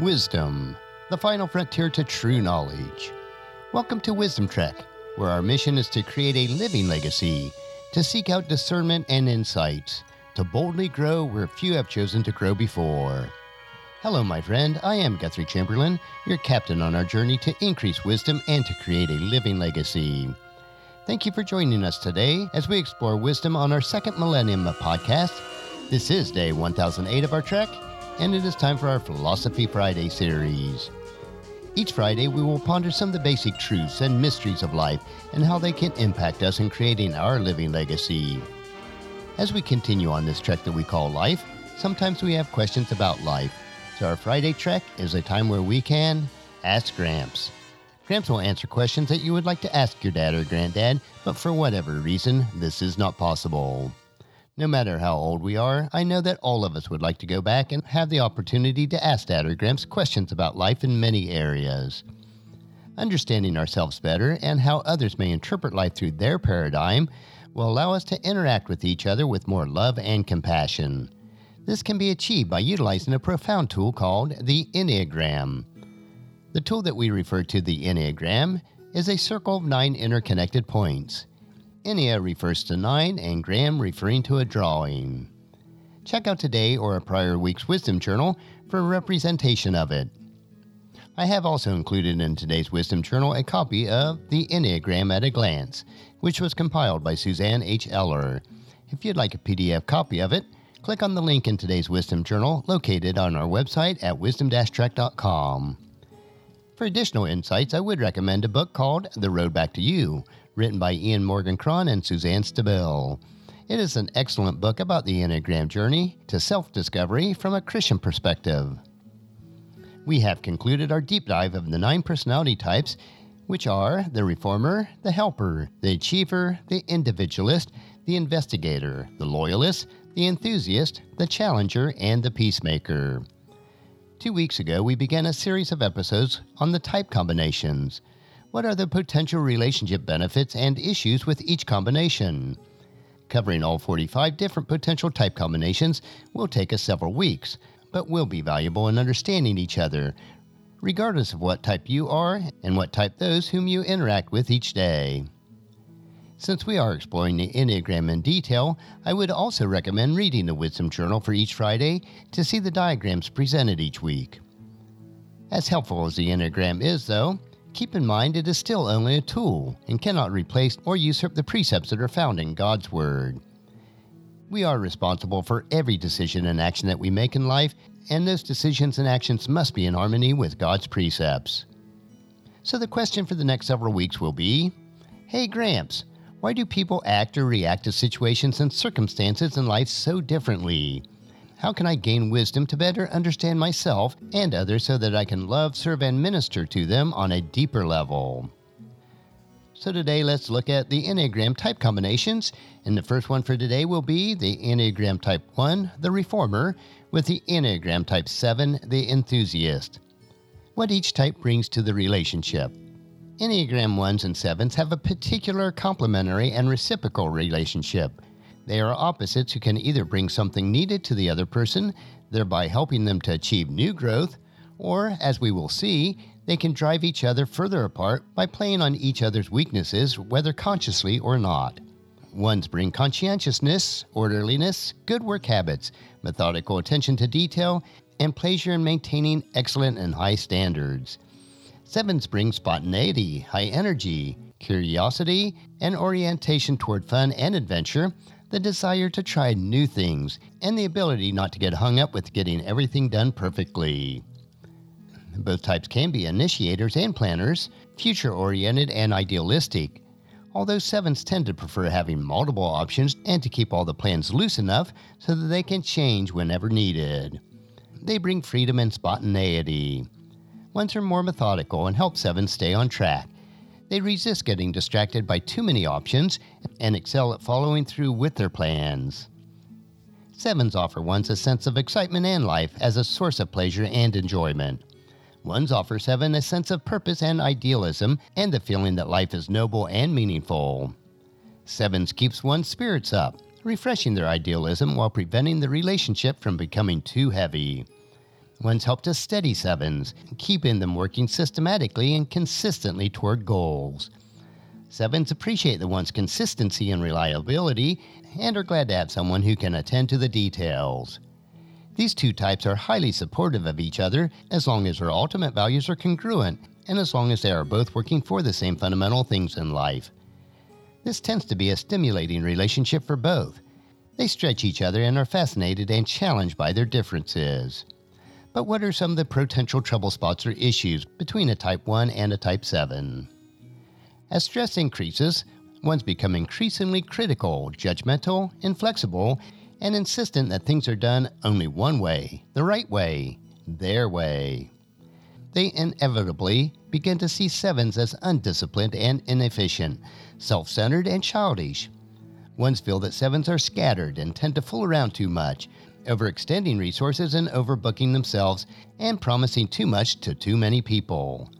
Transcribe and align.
Wisdom, 0.00 0.76
the 1.08 1.16
final 1.16 1.46
frontier 1.46 1.88
to 1.88 2.02
true 2.02 2.42
knowledge. 2.42 3.12
Welcome 3.72 4.00
to 4.00 4.12
Wisdom 4.12 4.48
Trek, 4.48 4.74
where 5.14 5.30
our 5.30 5.40
mission 5.40 5.78
is 5.78 5.88
to 5.90 6.02
create 6.02 6.34
a 6.34 6.52
living 6.52 6.88
legacy, 6.88 7.52
to 7.92 8.02
seek 8.02 8.28
out 8.28 8.48
discernment 8.48 9.06
and 9.08 9.28
insights, 9.28 10.02
to 10.34 10.42
boldly 10.42 10.88
grow 10.88 11.22
where 11.22 11.46
few 11.46 11.74
have 11.74 11.88
chosen 11.88 12.24
to 12.24 12.32
grow 12.32 12.56
before. 12.56 13.28
Hello, 14.02 14.24
my 14.24 14.40
friend. 14.40 14.80
I 14.82 14.96
am 14.96 15.16
Guthrie 15.16 15.44
Chamberlain, 15.44 16.00
your 16.26 16.38
captain 16.38 16.82
on 16.82 16.96
our 16.96 17.04
journey 17.04 17.38
to 17.38 17.54
increase 17.60 18.04
wisdom 18.04 18.42
and 18.48 18.66
to 18.66 18.74
create 18.82 19.10
a 19.10 19.12
living 19.12 19.60
legacy. 19.60 20.28
Thank 21.06 21.24
you 21.24 21.30
for 21.30 21.44
joining 21.44 21.84
us 21.84 21.98
today 21.98 22.48
as 22.52 22.68
we 22.68 22.78
explore 22.78 23.16
wisdom 23.16 23.54
on 23.54 23.70
our 23.70 23.80
second 23.80 24.18
millennium 24.18 24.64
podcast. 24.64 25.40
This 25.88 26.10
is 26.10 26.32
day 26.32 26.50
1008 26.50 27.22
of 27.22 27.32
our 27.32 27.42
trek, 27.42 27.68
and 28.18 28.34
it 28.34 28.44
is 28.44 28.54
time 28.54 28.78
for 28.78 28.88
our 28.88 29.00
Philosophy 29.00 29.66
Friday 29.66 30.08
series. 30.08 30.90
Each 31.74 31.92
Friday, 31.92 32.28
we 32.28 32.42
will 32.42 32.60
ponder 32.60 32.90
some 32.90 33.08
of 33.08 33.12
the 33.12 33.18
basic 33.18 33.58
truths 33.58 34.00
and 34.00 34.22
mysteries 34.22 34.62
of 34.62 34.74
life 34.74 35.02
and 35.32 35.44
how 35.44 35.58
they 35.58 35.72
can 35.72 35.92
impact 35.92 36.42
us 36.42 36.60
in 36.60 36.70
creating 36.70 37.14
our 37.14 37.40
living 37.40 37.72
legacy. 37.72 38.40
As 39.38 39.52
we 39.52 39.60
continue 39.60 40.10
on 40.10 40.24
this 40.24 40.40
trek 40.40 40.62
that 40.62 40.72
we 40.72 40.84
call 40.84 41.10
life, 41.10 41.44
sometimes 41.76 42.22
we 42.22 42.34
have 42.34 42.52
questions 42.52 42.92
about 42.92 43.20
life. 43.22 43.52
So, 43.98 44.06
our 44.06 44.16
Friday 44.16 44.52
trek 44.52 44.84
is 44.98 45.14
a 45.14 45.22
time 45.22 45.48
where 45.48 45.62
we 45.62 45.80
can 45.80 46.28
ask 46.62 46.94
Gramps. 46.94 47.50
Gramps 48.06 48.28
will 48.28 48.40
answer 48.40 48.68
questions 48.68 49.08
that 49.08 49.24
you 49.24 49.32
would 49.32 49.46
like 49.46 49.60
to 49.62 49.74
ask 49.74 50.04
your 50.04 50.12
dad 50.12 50.34
or 50.34 50.44
granddad, 50.44 51.00
but 51.24 51.36
for 51.36 51.52
whatever 51.52 51.92
reason, 51.94 52.46
this 52.54 52.82
is 52.82 52.98
not 52.98 53.16
possible. 53.16 53.90
No 54.56 54.68
matter 54.68 55.00
how 55.00 55.16
old 55.16 55.42
we 55.42 55.56
are, 55.56 55.88
I 55.92 56.04
know 56.04 56.20
that 56.20 56.38
all 56.40 56.64
of 56.64 56.76
us 56.76 56.88
would 56.88 57.02
like 57.02 57.18
to 57.18 57.26
go 57.26 57.42
back 57.42 57.72
and 57.72 57.84
have 57.86 58.08
the 58.08 58.20
opportunity 58.20 58.86
to 58.86 59.04
ask 59.04 59.26
Dad 59.26 59.46
or 59.46 59.56
Gramps 59.56 59.84
questions 59.84 60.30
about 60.30 60.56
life 60.56 60.84
in 60.84 61.00
many 61.00 61.30
areas. 61.30 62.04
Understanding 62.96 63.56
ourselves 63.56 63.98
better 63.98 64.38
and 64.42 64.60
how 64.60 64.78
others 64.80 65.18
may 65.18 65.32
interpret 65.32 65.74
life 65.74 65.96
through 65.96 66.12
their 66.12 66.38
paradigm 66.38 67.08
will 67.52 67.68
allow 67.68 67.92
us 67.92 68.04
to 68.04 68.22
interact 68.22 68.68
with 68.68 68.84
each 68.84 69.06
other 69.06 69.26
with 69.26 69.48
more 69.48 69.66
love 69.66 69.98
and 69.98 70.24
compassion. 70.24 71.12
This 71.66 71.82
can 71.82 71.98
be 71.98 72.10
achieved 72.10 72.48
by 72.48 72.60
utilizing 72.60 73.14
a 73.14 73.18
profound 73.18 73.70
tool 73.70 73.92
called 73.92 74.34
the 74.46 74.66
Enneagram. 74.66 75.64
The 76.52 76.60
tool 76.60 76.82
that 76.82 76.94
we 76.94 77.10
refer 77.10 77.42
to 77.42 77.60
the 77.60 77.86
Enneagram 77.86 78.62
is 78.92 79.08
a 79.08 79.16
circle 79.16 79.56
of 79.56 79.64
nine 79.64 79.96
interconnected 79.96 80.68
points. 80.68 81.26
Ennea 81.84 82.22
refers 82.22 82.64
to 82.64 82.78
nine, 82.78 83.18
and 83.18 83.44
gram 83.44 83.80
referring 83.80 84.22
to 84.24 84.38
a 84.38 84.44
drawing. 84.44 85.28
Check 86.04 86.26
out 86.26 86.38
today 86.38 86.78
or 86.78 86.96
a 86.96 87.00
prior 87.00 87.38
week's 87.38 87.68
Wisdom 87.68 88.00
Journal 88.00 88.38
for 88.70 88.78
a 88.78 88.82
representation 88.82 89.74
of 89.74 89.92
it. 89.92 90.08
I 91.18 91.26
have 91.26 91.44
also 91.44 91.74
included 91.74 92.20
in 92.20 92.36
today's 92.36 92.72
Wisdom 92.72 93.02
Journal 93.02 93.34
a 93.34 93.44
copy 93.44 93.88
of 93.88 94.18
The 94.30 94.46
Enneagram 94.46 95.14
at 95.14 95.24
a 95.24 95.30
Glance, 95.30 95.84
which 96.20 96.40
was 96.40 96.54
compiled 96.54 97.04
by 97.04 97.14
Suzanne 97.14 97.62
H. 97.62 97.86
Eller. 97.88 98.40
If 98.88 99.04
you'd 99.04 99.16
like 99.16 99.34
a 99.34 99.38
PDF 99.38 99.84
copy 99.84 100.20
of 100.20 100.32
it, 100.32 100.44
click 100.80 101.02
on 101.02 101.14
the 101.14 101.22
link 101.22 101.46
in 101.46 101.58
today's 101.58 101.90
Wisdom 101.90 102.24
Journal 102.24 102.64
located 102.66 103.18
on 103.18 103.36
our 103.36 103.46
website 103.46 104.02
at 104.02 104.18
wisdom-trek.com. 104.18 105.76
For 106.76 106.86
additional 106.86 107.26
insights, 107.26 107.74
I 107.74 107.80
would 107.80 108.00
recommend 108.00 108.44
a 108.44 108.48
book 108.48 108.72
called 108.72 109.08
The 109.16 109.30
Road 109.30 109.52
Back 109.52 109.74
to 109.74 109.82
You 109.82 110.24
written 110.56 110.78
by 110.78 110.92
Ian 110.92 111.24
Morgan 111.24 111.56
Cron 111.56 111.88
and 111.88 112.04
Suzanne 112.04 112.42
Stabile. 112.42 113.20
It 113.68 113.80
is 113.80 113.96
an 113.96 114.10
excellent 114.14 114.60
book 114.60 114.80
about 114.80 115.04
the 115.04 115.22
Enneagram 115.22 115.68
journey 115.68 116.18
to 116.26 116.38
self 116.38 116.70
discovery 116.72 117.32
from 117.32 117.54
a 117.54 117.60
Christian 117.60 117.98
perspective. 117.98 118.78
We 120.06 120.20
have 120.20 120.42
concluded 120.42 120.92
our 120.92 121.00
deep 121.00 121.26
dive 121.26 121.54
of 121.54 121.70
the 121.70 121.78
nine 121.78 122.02
personality 122.02 122.56
types, 122.56 122.96
which 123.46 123.66
are 123.66 124.04
the 124.12 124.24
reformer, 124.24 124.88
the 125.02 125.10
helper, 125.10 125.70
the 125.80 125.92
achiever, 125.92 126.58
the 126.68 126.84
individualist, 126.88 127.72
the 128.04 128.16
investigator, 128.16 129.08
the 129.18 129.24
loyalist, 129.24 129.88
the 130.14 130.26
enthusiast, 130.26 131.02
the 131.18 131.26
challenger, 131.26 131.94
and 131.98 132.22
the 132.22 132.30
peacemaker. 132.30 133.22
Two 134.18 134.32
weeks 134.32 134.60
ago, 134.60 134.82
we 134.82 134.94
began 134.94 135.26
a 135.26 135.32
series 135.32 135.72
of 135.72 135.82
episodes 135.82 136.42
on 136.58 136.70
the 136.70 136.78
type 136.78 137.10
combinations. 137.10 138.00
What 138.54 138.64
are 138.64 138.76
the 138.76 138.86
potential 138.86 139.40
relationship 139.40 140.06
benefits 140.06 140.54
and 140.54 140.78
issues 140.78 141.26
with 141.26 141.40
each 141.40 141.66
combination? 141.66 142.56
Covering 143.28 143.64
all 143.64 143.80
45 143.80 144.36
different 144.36 144.68
potential 144.68 145.10
type 145.10 145.34
combinations 145.34 146.02
will 146.34 146.46
take 146.46 146.72
us 146.72 146.80
several 146.80 147.12
weeks, 147.12 147.58
but 147.90 148.08
will 148.08 148.26
be 148.26 148.42
valuable 148.42 148.86
in 148.86 148.96
understanding 148.96 149.58
each 149.58 149.76
other, 149.76 150.14
regardless 150.80 151.32
of 151.32 151.40
what 151.40 151.64
type 151.64 151.90
you 151.90 152.08
are 152.08 152.40
and 152.62 152.76
what 152.76 152.92
type 152.92 153.18
those 153.18 153.48
whom 153.48 153.66
you 153.66 153.82
interact 153.82 154.30
with 154.30 154.52
each 154.52 154.72
day. 154.72 155.24
Since 156.36 156.64
we 156.64 156.78
are 156.78 156.94
exploring 156.94 157.36
the 157.36 157.50
Enneagram 157.54 158.08
in 158.08 158.20
detail, 158.20 158.78
I 159.04 159.14
would 159.14 159.32
also 159.32 159.66
recommend 159.66 160.16
reading 160.16 160.46
the 160.46 160.54
Wisdom 160.54 160.90
Journal 160.90 161.18
for 161.18 161.32
each 161.32 161.54
Friday 161.54 162.02
to 162.30 162.44
see 162.44 162.60
the 162.60 162.70
diagrams 162.70 163.28
presented 163.28 163.80
each 163.80 164.00
week. 164.00 164.38
As 165.50 165.66
helpful 165.66 166.06
as 166.06 166.14
the 166.14 166.28
Enneagram 166.28 166.80
is, 166.84 167.08
though, 167.08 167.40
Keep 167.74 167.96
in 167.96 168.06
mind 168.06 168.36
it 168.36 168.46
is 168.46 168.56
still 168.56 168.86
only 168.86 169.16
a 169.16 169.20
tool 169.20 169.76
and 169.88 170.00
cannot 170.00 170.30
replace 170.30 170.78
or 170.84 170.96
usurp 170.96 171.34
the 171.34 171.42
precepts 171.42 171.90
that 171.90 172.00
are 172.00 172.06
found 172.06 172.38
in 172.38 172.54
God's 172.54 172.92
Word. 172.92 173.40
We 174.48 174.62
are 174.62 174.78
responsible 174.78 175.42
for 175.42 175.66
every 175.72 175.96
decision 175.96 176.46
and 176.46 176.60
action 176.60 176.86
that 176.86 177.00
we 177.00 177.10
make 177.10 177.34
in 177.34 177.48
life, 177.48 177.74
and 178.10 178.28
those 178.28 178.44
decisions 178.44 178.98
and 178.98 179.08
actions 179.08 179.48
must 179.48 179.74
be 179.74 179.86
in 179.86 179.94
harmony 179.94 180.32
with 180.32 180.56
God's 180.56 180.86
precepts. 180.86 181.64
So, 182.62 182.78
the 182.78 182.86
question 182.86 183.26
for 183.26 183.34
the 183.34 183.44
next 183.44 183.66
several 183.66 183.92
weeks 183.92 184.20
will 184.20 184.32
be 184.32 184.70
Hey, 185.26 185.48
Gramps, 185.48 186.04
why 186.38 186.52
do 186.52 186.64
people 186.64 187.02
act 187.04 187.36
or 187.36 187.44
react 187.44 187.82
to 187.84 187.92
situations 187.92 188.60
and 188.60 188.72
circumstances 188.72 189.56
in 189.56 189.66
life 189.66 189.88
so 189.88 190.20
differently? 190.20 191.02
How 191.64 191.72
can 191.72 191.86
I 191.86 191.94
gain 191.94 192.28
wisdom 192.28 192.66
to 192.66 192.76
better 192.76 193.08
understand 193.08 193.58
myself 193.58 194.16
and 194.34 194.54
others 194.54 194.84
so 194.84 194.98
that 194.98 195.16
I 195.16 195.24
can 195.24 195.48
love, 195.48 195.74
serve, 195.74 196.02
and 196.02 196.20
minister 196.20 196.66
to 196.66 196.84
them 196.84 197.14
on 197.14 197.32
a 197.32 197.40
deeper 197.40 197.86
level? 197.86 198.50
So, 199.72 199.90
today 199.90 200.22
let's 200.22 200.50
look 200.50 200.68
at 200.68 200.90
the 200.90 201.04
Enneagram 201.04 201.56
type 201.56 201.78
combinations. 201.78 202.52
And 202.84 202.94
the 202.94 203.02
first 203.02 203.30
one 203.30 203.42
for 203.42 203.56
today 203.56 203.86
will 203.86 204.02
be 204.02 204.34
the 204.34 204.58
Enneagram 204.58 205.22
Type 205.22 205.40
1, 205.54 205.90
the 206.00 206.10
Reformer, 206.10 206.76
with 207.12 207.24
the 207.24 207.42
Enneagram 207.48 208.04
Type 208.04 208.28
7, 208.28 208.80
the 208.88 209.08
Enthusiast. 209.08 210.00
What 210.74 210.90
each 210.90 211.14
type 211.14 211.38
brings 211.38 211.70
to 211.70 211.80
the 211.80 211.94
relationship. 211.94 212.72
Enneagram 213.38 213.96
1s 213.96 214.24
and 214.24 214.34
7s 214.34 214.74
have 214.74 214.92
a 214.92 214.98
particular 214.98 215.72
complementary 215.72 216.52
and 216.52 216.68
reciprocal 216.68 217.30
relationship. 217.30 218.20
They 218.66 218.80
are 218.80 218.94
opposites 218.94 219.52
who 219.52 219.60
can 219.60 219.78
either 219.78 220.04
bring 220.04 220.28
something 220.28 220.72
needed 220.72 221.04
to 221.04 221.14
the 221.14 221.28
other 221.28 221.46
person, 221.46 221.94
thereby 222.30 222.68
helping 222.68 223.04
them 223.04 223.20
to 223.22 223.32
achieve 223.32 223.68
new 223.68 223.92
growth, 223.92 224.36
or, 224.78 225.16
as 225.20 225.40
we 225.40 225.50
will 225.50 225.68
see, 225.68 226.18
they 226.46 226.56
can 226.56 226.72
drive 226.72 227.04
each 227.04 227.24
other 227.24 227.46
further 227.46 227.84
apart 227.84 228.24
by 228.34 228.46
playing 228.46 228.82
on 228.82 228.94
each 228.94 229.22
other's 229.22 229.50
weaknesses, 229.50 230.18
whether 230.18 230.52
consciously 230.52 231.18
or 231.18 231.38
not. 231.38 231.80
Ones 232.32 232.66
bring 232.66 232.90
conscientiousness, 232.90 234.04
orderliness, 234.12 234.94
good 235.06 235.22
work 235.22 235.46
habits, 235.46 235.92
methodical 236.22 236.78
attention 236.78 237.16
to 237.16 237.28
detail, 237.28 237.84
and 238.18 238.34
pleasure 238.34 238.72
in 238.72 238.82
maintaining 238.82 239.44
excellent 239.54 239.98
and 239.98 240.14
high 240.14 240.34
standards. 240.34 241.18
Sevens 241.84 242.26
bring 242.26 242.50
spontaneity, 242.50 243.40
high 243.40 243.66
energy, 243.66 244.36
curiosity, 244.58 245.54
and 245.80 245.94
orientation 245.94 246.76
toward 246.76 247.04
fun 247.04 247.32
and 247.32 247.54
adventure, 247.54 248.12
the 248.54 248.60
desire 248.60 249.10
to 249.10 249.20
try 249.20 249.52
new 249.52 249.84
things, 249.84 250.38
and 250.62 250.78
the 250.78 250.84
ability 250.84 251.32
not 251.32 251.50
to 251.50 251.58
get 251.58 251.74
hung 251.74 251.98
up 251.98 252.14
with 252.14 252.32
getting 252.32 252.64
everything 252.64 253.08
done 253.08 253.32
perfectly. 253.32 254.22
Both 255.38 255.62
types 255.62 255.88
can 255.88 256.12
be 256.12 256.26
initiators 256.26 256.96
and 256.96 257.16
planners, 257.16 257.68
future 257.98 258.32
oriented 258.32 258.90
and 258.90 259.12
idealistic. 259.12 260.02
Although 260.54 260.78
sevens 260.78 261.24
tend 261.24 261.46
to 261.46 261.52
prefer 261.52 261.90
having 261.90 262.22
multiple 262.22 262.62
options 262.62 263.16
and 263.26 263.42
to 263.42 263.48
keep 263.48 263.72
all 263.72 263.84
the 263.84 263.92
plans 263.92 264.32
loose 264.32 264.60
enough 264.60 264.92
so 265.18 265.34
that 265.34 265.48
they 265.48 265.64
can 265.64 265.82
change 265.82 266.30
whenever 266.30 266.68
needed. 266.68 267.40
They 268.02 268.18
bring 268.18 268.40
freedom 268.40 268.78
and 268.78 268.94
spontaneity. 268.94 270.06
Ones 270.74 270.94
are 270.94 271.02
more 271.02 271.24
methodical 271.24 271.88
and 271.88 271.96
help 271.96 272.16
sevens 272.16 272.52
stay 272.52 272.72
on 272.72 272.88
track. 272.88 273.28
They 273.94 274.00
resist 274.00 274.44
getting 274.44 274.72
distracted 274.72 275.24
by 275.24 275.38
too 275.38 275.62
many 275.62 275.86
options 275.86 276.40
and 276.80 276.96
excel 276.96 277.32
at 277.32 277.40
following 277.40 277.84
through 277.84 278.10
with 278.10 278.34
their 278.34 278.48
plans. 278.48 279.28
Sevens 280.32 280.74
offer 280.74 281.00
ones 281.00 281.30
a 281.30 281.36
sense 281.36 281.68
of 281.68 281.78
excitement 281.78 282.26
and 282.26 282.44
life 282.44 282.72
as 282.80 282.96
a 282.96 283.04
source 283.04 283.38
of 283.38 283.52
pleasure 283.52 283.84
and 283.84 284.16
enjoyment. 284.16 284.82
Ones 285.44 285.70
offer 285.70 286.00
seven 286.00 286.34
a 286.34 286.42
sense 286.42 286.72
of 286.72 286.84
purpose 286.84 287.22
and 287.22 287.40
idealism 287.40 288.18
and 288.34 288.52
the 288.52 288.58
feeling 288.58 288.96
that 288.96 289.08
life 289.08 289.32
is 289.32 289.48
noble 289.48 289.86
and 289.86 290.12
meaningful. 290.12 290.92
Sevens 291.64 292.12
keeps 292.12 292.42
one's 292.42 292.66
spirits 292.66 293.12
up, 293.12 293.36
refreshing 293.62 294.14
their 294.14 294.26
idealism 294.26 294.96
while 294.96 295.08
preventing 295.08 295.60
the 295.60 295.68
relationship 295.68 296.40
from 296.40 296.56
becoming 296.56 297.00
too 297.00 297.30
heavy. 297.30 297.86
Ones 298.60 298.84
help 298.84 299.02
to 299.02 299.14
steady 299.14 299.52
sevens, 299.52 300.14
keeping 300.38 300.78
them 300.78 300.94
working 300.94 301.28
systematically 301.28 302.14
and 302.14 302.30
consistently 302.30 303.10
toward 303.10 303.44
goals. 303.44 304.10
Sevens 304.88 305.30
appreciate 305.30 305.80
the 305.80 305.88
one's 305.88 306.10
consistency 306.10 306.90
and 306.90 307.02
reliability 307.02 308.00
and 308.38 308.56
are 308.56 308.62
glad 308.62 308.88
to 308.88 308.94
have 308.94 309.10
someone 309.10 309.42
who 309.42 309.56
can 309.56 309.74
attend 309.74 310.08
to 310.08 310.18
the 310.18 310.28
details. 310.28 311.18
These 311.96 312.14
two 312.14 312.32
types 312.32 312.64
are 312.66 312.76
highly 312.76 313.12
supportive 313.12 313.66
of 313.66 313.80
each 313.80 314.00
other 314.00 314.30
as 314.50 314.66
long 314.66 314.86
as 314.86 314.98
their 314.98 315.10
ultimate 315.10 315.54
values 315.54 315.88
are 315.88 315.96
congruent 315.96 316.60
and 316.86 316.98
as 316.98 317.14
long 317.14 317.32
as 317.32 317.42
they 317.42 317.52
are 317.52 317.64
both 317.64 317.94
working 317.94 318.22
for 318.22 318.42
the 318.42 318.52
same 318.52 318.76
fundamental 318.76 319.24
things 319.24 319.56
in 319.56 319.72
life. 319.72 320.10
This 321.04 321.20
tends 321.20 321.44
to 321.46 321.54
be 321.54 321.70
a 321.70 321.76
stimulating 321.76 322.42
relationship 322.42 323.04
for 323.04 323.16
both. 323.16 323.60
They 324.16 324.26
stretch 324.26 324.64
each 324.64 324.80
other 324.80 325.02
and 325.02 325.18
are 325.18 325.24
fascinated 325.24 325.90
and 325.90 326.06
challenged 326.06 326.56
by 326.56 326.72
their 326.72 326.84
differences. 326.84 327.84
But 328.54 328.68
what 328.68 328.84
are 328.84 328.92
some 328.92 329.10
of 329.10 329.16
the 329.16 329.24
potential 329.24 329.82
trouble 329.82 330.12
spots 330.12 330.46
or 330.46 330.52
issues 330.52 331.04
between 331.04 331.50
a 331.50 331.56
Type 331.56 331.88
1 331.88 332.10
and 332.10 332.32
a 332.32 332.36
Type 332.36 332.64
7? 332.64 333.28
As 334.30 334.44
stress 334.44 334.76
increases, 334.76 335.44
ones 335.82 336.04
become 336.04 336.36
increasingly 336.36 337.02
critical, 337.02 337.72
judgmental, 337.76 338.52
inflexible, 338.60 339.40
and 339.80 339.96
insistent 339.96 340.50
that 340.50 340.62
things 340.62 340.86
are 340.86 340.94
done 340.94 341.30
only 341.42 341.66
one 341.66 341.98
way, 341.98 342.44
the 342.54 342.62
right 342.62 342.88
way, 342.88 343.40
their 343.66 344.08
way. 344.08 344.70
They 345.52 345.72
inevitably 345.74 346.74
begin 346.90 347.18
to 347.18 347.28
see 347.28 347.48
sevens 347.48 347.98
as 347.98 348.14
undisciplined 348.22 348.94
and 348.94 349.20
inefficient, 349.26 350.00
self 350.38 350.68
centered 350.68 351.08
and 351.08 351.24
childish. 351.24 351.90
Ones 352.56 352.78
feel 352.78 353.00
that 353.00 353.14
sevens 353.14 353.48
are 353.48 353.58
scattered 353.58 354.16
and 354.16 354.34
tend 354.34 354.54
to 354.54 354.62
fool 354.62 354.84
around 354.84 355.12
too 355.12 355.28
much, 355.28 355.68
overextending 356.06 356.78
resources 356.78 357.34
and 357.34 357.48
overbooking 357.48 358.12
themselves, 358.12 358.66
and 358.98 359.20
promising 359.20 359.68
too 359.68 359.86
much 359.86 360.20
to 360.20 360.34
too 360.34 360.56
many 360.56 360.80
people. 360.80 361.50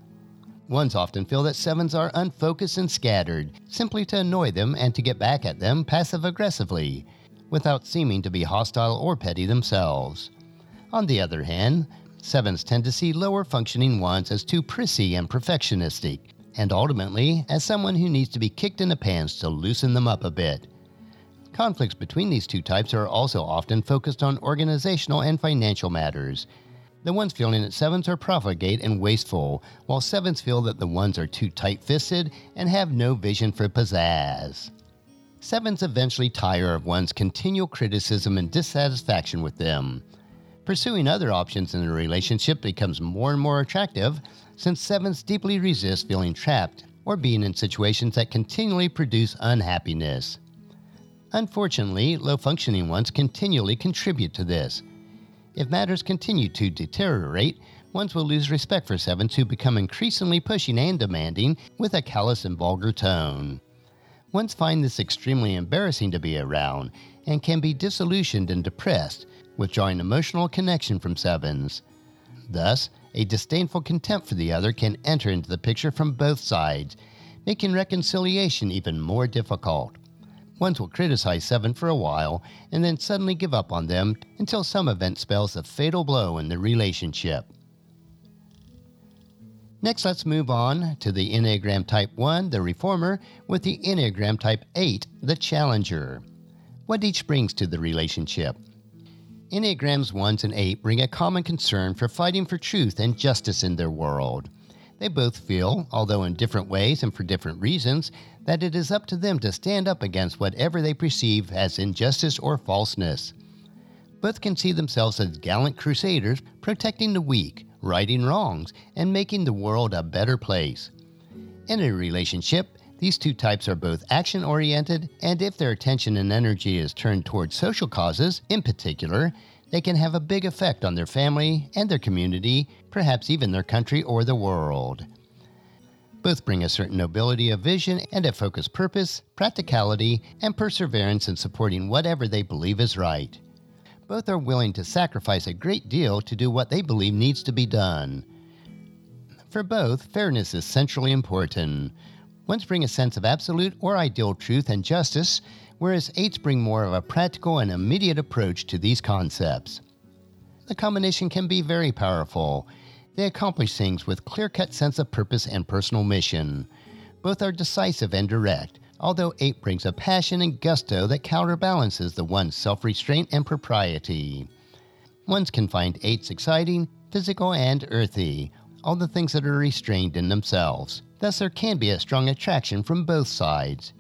Ones 0.69 0.94
often 0.94 1.25
feel 1.25 1.43
that 1.43 1.56
sevens 1.56 1.94
are 1.94 2.11
unfocused 2.14 2.79
and 2.79 2.91
scattered, 2.91 3.52
simply 3.69 4.05
to 4.06 4.19
annoy 4.19 4.50
them 4.50 4.75
and 4.79 4.94
to 4.94 5.02
get 5.02 5.19
back 5.19 5.44
at 5.44 5.61
them 5.61 5.85
passive 5.85 6.25
aggressively, 6.25 7.05
without 7.50 7.87
seeming 7.87 8.23
to 8.23 8.31
be 8.31 8.43
hostile 8.43 8.96
or 8.96 9.14
petty 9.14 9.46
themselves. 9.46 10.31
On 10.93 11.06
the 11.06 11.20
other 11.20 11.43
hand, 11.43 11.87
sevens 12.23 12.64
tend 12.64 12.85
to 12.85 12.93
see 12.93 13.12
lower 13.12 13.44
functioning 13.44 14.00
ones 14.00 14.31
as 14.31 14.44
too 14.44 14.62
prissy 14.62 15.17
and 15.17 15.29
perfectionistic, 15.29 16.20
and 16.56 16.73
ultimately 16.73 17.44
as 17.49 17.62
someone 17.62 17.96
who 17.96 18.08
needs 18.08 18.31
to 18.31 18.38
be 18.38 18.49
kicked 18.49 18.81
in 18.81 18.88
the 18.88 18.96
pants 18.96 19.38
to 19.41 19.49
loosen 19.49 19.93
them 19.93 20.08
up 20.08 20.25
a 20.25 20.31
bit. 20.31 20.67
Conflicts 21.55 21.95
between 21.95 22.31
these 22.31 22.49
two 22.49 22.61
types 22.61 22.93
are 22.95 23.06
also 23.06 23.41
often 23.41 23.81
focused 23.81 24.25
on 24.25 24.39
organizational 24.39 25.23
and 25.23 25.41
financial 25.41 25.89
matters. 25.89 26.49
The 27.05 27.12
ones 27.12 27.33
feeling 27.33 27.62
that 27.62 27.73
sevens 27.73 28.09
are 28.09 28.17
profligate 28.17 28.83
and 28.83 29.01
wasteful, 29.01 29.62
while 29.87 30.01
sevens 30.01 30.41
feel 30.41 30.62
that 30.62 30.81
the 30.81 30.87
ones 30.89 31.17
are 31.17 31.29
too 31.29 31.51
tight 31.51 31.85
fisted 31.85 32.33
and 32.56 32.69
have 32.69 32.91
no 32.91 33.15
vision 33.15 33.53
for 33.53 33.69
pizzazz. 33.69 34.73
Sevens 35.39 35.85
eventually 35.85 36.29
tire 36.29 36.75
of 36.75 36.87
one's 36.87 37.12
continual 37.12 37.69
criticism 37.69 38.37
and 38.37 38.51
dissatisfaction 38.51 39.41
with 39.41 39.56
them. 39.56 40.03
Pursuing 40.65 41.06
other 41.06 41.31
options 41.31 41.73
in 41.77 41.85
a 41.85 41.93
relationship 41.93 42.62
becomes 42.62 43.01
more 43.01 43.31
and 43.31 43.41
more 43.41 43.61
attractive 43.61 44.21
since 44.56 44.81
sevens 44.81 45.23
deeply 45.23 45.61
resist 45.61 46.09
feeling 46.09 46.35
trapped 46.35 46.87
or 47.05 47.17
being 47.17 47.45
in 47.45 47.55
situations 47.55 48.17
that 48.17 48.33
continually 48.33 48.89
produce 48.89 49.37
unhappiness. 49.39 50.39
Unfortunately, 51.35 52.17
low 52.17 52.37
functioning 52.37 52.89
ones 52.89 53.11
continually 53.11 53.75
contribute 53.75 54.33
to 54.35 54.45
this. 54.45 54.85
If 55.57 55.69
matters 55.69 56.01
continue 56.01 56.49
to 56.51 56.71
deteriorate, 56.71 57.59
ones 57.93 58.15
will 58.15 58.25
lose 58.25 58.53
respect 58.53 58.87
for 58.87 58.97
sevens 58.97 59.35
who 59.35 59.45
become 59.45 59.77
increasingly 59.77 60.39
pushing 60.39 60.79
and 60.79 60.97
demanding 60.97 61.57
with 61.77 61.95
a 61.95 62.03
callous 62.03 62.45
and 62.45 62.57
vulgar 62.57 62.93
tone. 62.93 63.61
Ones 64.31 64.55
find 64.55 64.85
this 64.85 65.01
extremely 65.01 65.57
embarrassing 65.57 66.13
to 66.13 66.21
be 66.21 66.39
around 66.39 66.93
and 67.27 67.43
can 67.43 67.59
be 67.59 67.75
disillusioned 67.75 68.49
and 68.49 68.63
depressed, 68.63 69.27
withdrawing 69.57 69.99
emotional 69.99 70.49
connection 70.49 71.01
from 71.01 71.17
sevens. 71.17 71.83
Thus, 72.49 72.91
a 73.13 73.25
disdainful 73.25 73.81
contempt 73.81 74.29
for 74.29 74.37
the 74.37 74.53
other 74.53 74.73
can 74.73 74.99
enter 75.05 75.31
into 75.31 75.49
the 75.49 75.59
picture 75.59 75.91
from 75.91 76.13
both 76.13 76.39
sides, 76.39 76.97
making 77.45 77.73
reconciliation 77.73 78.71
even 78.71 79.01
more 79.01 79.27
difficult. 79.27 79.97
Ones 80.65 80.81
will 80.81 80.89
criticize 80.89 81.45
Seven 81.45 81.75
for 81.75 81.91
a 81.91 81.95
while 81.95 82.43
and 82.73 82.83
then 82.83 82.97
suddenly 82.97 83.35
give 83.35 83.53
up 83.53 83.71
on 83.71 83.87
them 83.87 84.17
until 84.39 84.65
some 84.65 84.89
event 84.89 85.19
spells 85.19 85.57
a 85.57 85.63
fatal 85.63 86.05
blow 86.05 86.39
in 86.39 86.49
the 86.49 86.59
relationship. 86.59 87.45
Next, 89.83 90.07
let's 90.07 90.25
move 90.25 90.49
on 90.49 90.97
to 91.01 91.13
the 91.13 91.35
Enneagram 91.35 91.87
Type 91.87 92.09
1, 92.15 92.49
the 92.49 92.63
Reformer, 92.63 93.21
with 93.47 93.63
the 93.63 93.79
Enneagram 93.85 94.41
Type 94.41 94.65
8, 94.75 95.07
the 95.21 95.37
Challenger. 95.37 96.23
What 96.87 97.05
each 97.05 97.27
brings 97.27 97.53
to 97.53 97.67
the 97.67 97.79
relationship. 97.79 98.57
Enneagrams 99.53 100.15
1 100.15 100.39
and 100.45 100.55
8 100.55 100.83
bring 100.83 101.03
a 101.03 101.09
common 101.09 101.43
concern 101.43 101.93
for 101.93 102.09
fighting 102.09 102.47
for 102.47 102.57
truth 102.57 103.01
and 103.01 103.19
justice 103.19 103.65
in 103.65 103.77
their 103.77 103.91
world. 103.91 104.49
They 104.99 105.08
both 105.08 105.37
feel, 105.37 105.87
although 105.91 106.25
in 106.25 106.35
different 106.35 106.69
ways 106.69 107.02
and 107.02 107.12
for 107.12 107.25
different 107.25 107.61
reasons, 107.61 108.12
that 108.44 108.62
it 108.62 108.75
is 108.75 108.91
up 108.91 109.06
to 109.06 109.17
them 109.17 109.38
to 109.41 109.52
stand 109.52 109.88
up 109.88 110.02
against 110.02 110.41
whatever 110.41 110.81
they 110.81 110.94
perceive 110.94 111.50
as 111.50 111.79
injustice 111.79 112.38
or 112.38 112.58
falseness. 112.58 113.35
Both 114.20 114.41
can 114.41 114.56
see 114.56 114.73
themselves 114.73 115.20
as 115.20 115.37
gallant 115.38 115.76
crusaders 115.76 116.41
protecting 116.61 117.12
the 117.12 117.20
weak, 117.20 117.67
righting 117.82 118.25
wrongs, 118.25 118.73
and 118.96 119.12
making 119.12 119.44
the 119.44 119.52
world 119.52 119.93
a 119.93 120.02
better 120.02 120.37
place. 120.37 120.91
In 121.69 121.81
a 121.81 121.91
relationship, 121.91 122.79
these 122.99 123.19
two 123.19 123.35
types 123.35 123.69
are 123.69 123.75
both 123.75 124.05
action 124.11 124.44
oriented, 124.44 125.11
and 125.20 125.43
if 125.43 125.58
their 125.58 125.73
attention 125.73 126.17
and 126.17 126.32
energy 126.32 126.79
is 126.79 126.94
turned 126.94 127.26
towards 127.26 127.55
social 127.55 127.88
causes, 127.88 128.41
in 128.49 128.62
particular, 128.62 129.32
they 129.75 129.81
can 129.81 129.97
have 129.97 130.15
a 130.15 130.21
big 130.21 130.44
effect 130.44 130.85
on 130.85 130.94
their 130.94 131.05
family 131.05 131.69
and 131.75 131.91
their 131.91 131.99
community, 131.99 132.69
perhaps 132.93 133.29
even 133.29 133.50
their 133.50 133.65
country 133.65 134.05
or 134.05 134.23
the 134.23 134.32
world. 134.37 135.05
Both 136.23 136.44
bring 136.44 136.62
a 136.62 136.69
certain 136.69 136.97
nobility 136.97 137.50
of 137.50 137.59
vision 137.59 138.00
and 138.12 138.25
a 138.25 138.32
focused 138.32 138.73
purpose, 138.73 139.23
practicality, 139.35 140.23
and 140.43 140.56
perseverance 140.56 141.26
in 141.26 141.35
supporting 141.35 141.88
whatever 141.88 142.29
they 142.29 142.43
believe 142.43 142.79
is 142.79 142.97
right. 142.97 143.37
Both 144.06 144.29
are 144.29 144.38
willing 144.38 144.73
to 144.75 144.85
sacrifice 144.85 145.49
a 145.49 145.53
great 145.53 145.89
deal 145.89 146.20
to 146.20 146.37
do 146.37 146.53
what 146.53 146.70
they 146.70 146.81
believe 146.81 147.13
needs 147.13 147.43
to 147.43 147.51
be 147.51 147.67
done. 147.67 148.25
For 149.51 149.65
both, 149.65 150.05
fairness 150.13 150.55
is 150.55 150.65
centrally 150.65 151.10
important. 151.10 151.94
Ones 152.46 152.65
bring 152.65 152.84
a 152.84 152.89
sense 152.89 153.17
of 153.17 153.24
absolute 153.24 153.74
or 153.81 153.96
ideal 153.96 154.34
truth 154.34 154.69
and 154.69 154.84
justice, 154.84 155.41
whereas 155.79 156.13
eights 156.17 156.39
bring 156.39 156.60
more 156.60 156.84
of 156.84 156.93
a 156.93 157.01
practical 157.01 157.60
and 157.60 157.70
immediate 157.70 158.19
approach 158.19 158.67
to 158.67 158.79
these 158.79 159.01
concepts. 159.01 159.81
The 160.67 160.74
combination 160.74 161.29
can 161.29 161.46
be 161.46 161.63
very 161.63 161.93
powerful. 161.93 162.69
They 163.17 163.24
accomplish 163.24 163.77
things 163.77 164.06
with 164.06 164.24
clear-cut 164.24 164.74
sense 164.74 164.98
of 164.98 165.10
purpose 165.10 165.46
and 165.46 165.67
personal 165.67 166.05
mission. 166.05 166.69
Both 167.22 167.43
are 167.43 167.53
decisive 167.53 168.13
and 168.13 168.29
direct, 168.29 168.81
although 169.01 169.32
8 169.39 169.63
brings 169.63 169.86
a 169.86 169.93
passion 169.93 170.43
and 170.43 170.60
gusto 170.60 171.06
that 171.06 171.22
counterbalances 171.22 172.15
the 172.15 172.24
one's 172.24 172.56
self-restraint 172.56 173.29
and 173.32 173.46
propriety. 173.46 174.48
Ones 175.27 175.51
can 175.51 175.69
find 175.69 176.01
8s 176.01 176.31
exciting, 176.31 176.89
physical, 177.10 177.55
and 177.55 177.86
earthy, 177.91 178.53
all 178.82 178.96
the 178.96 179.08
things 179.08 179.32
that 179.32 179.46
are 179.46 179.56
restrained 179.56 180.17
in 180.17 180.29
themselves. 180.29 181.03
Thus, 181.25 181.39
there 181.39 181.49
can 181.49 181.79
be 181.79 181.89
a 181.89 181.99
strong 181.99 182.29
attraction 182.29 182.83
from 182.83 183.07
both 183.07 183.29
sides. 183.29 183.95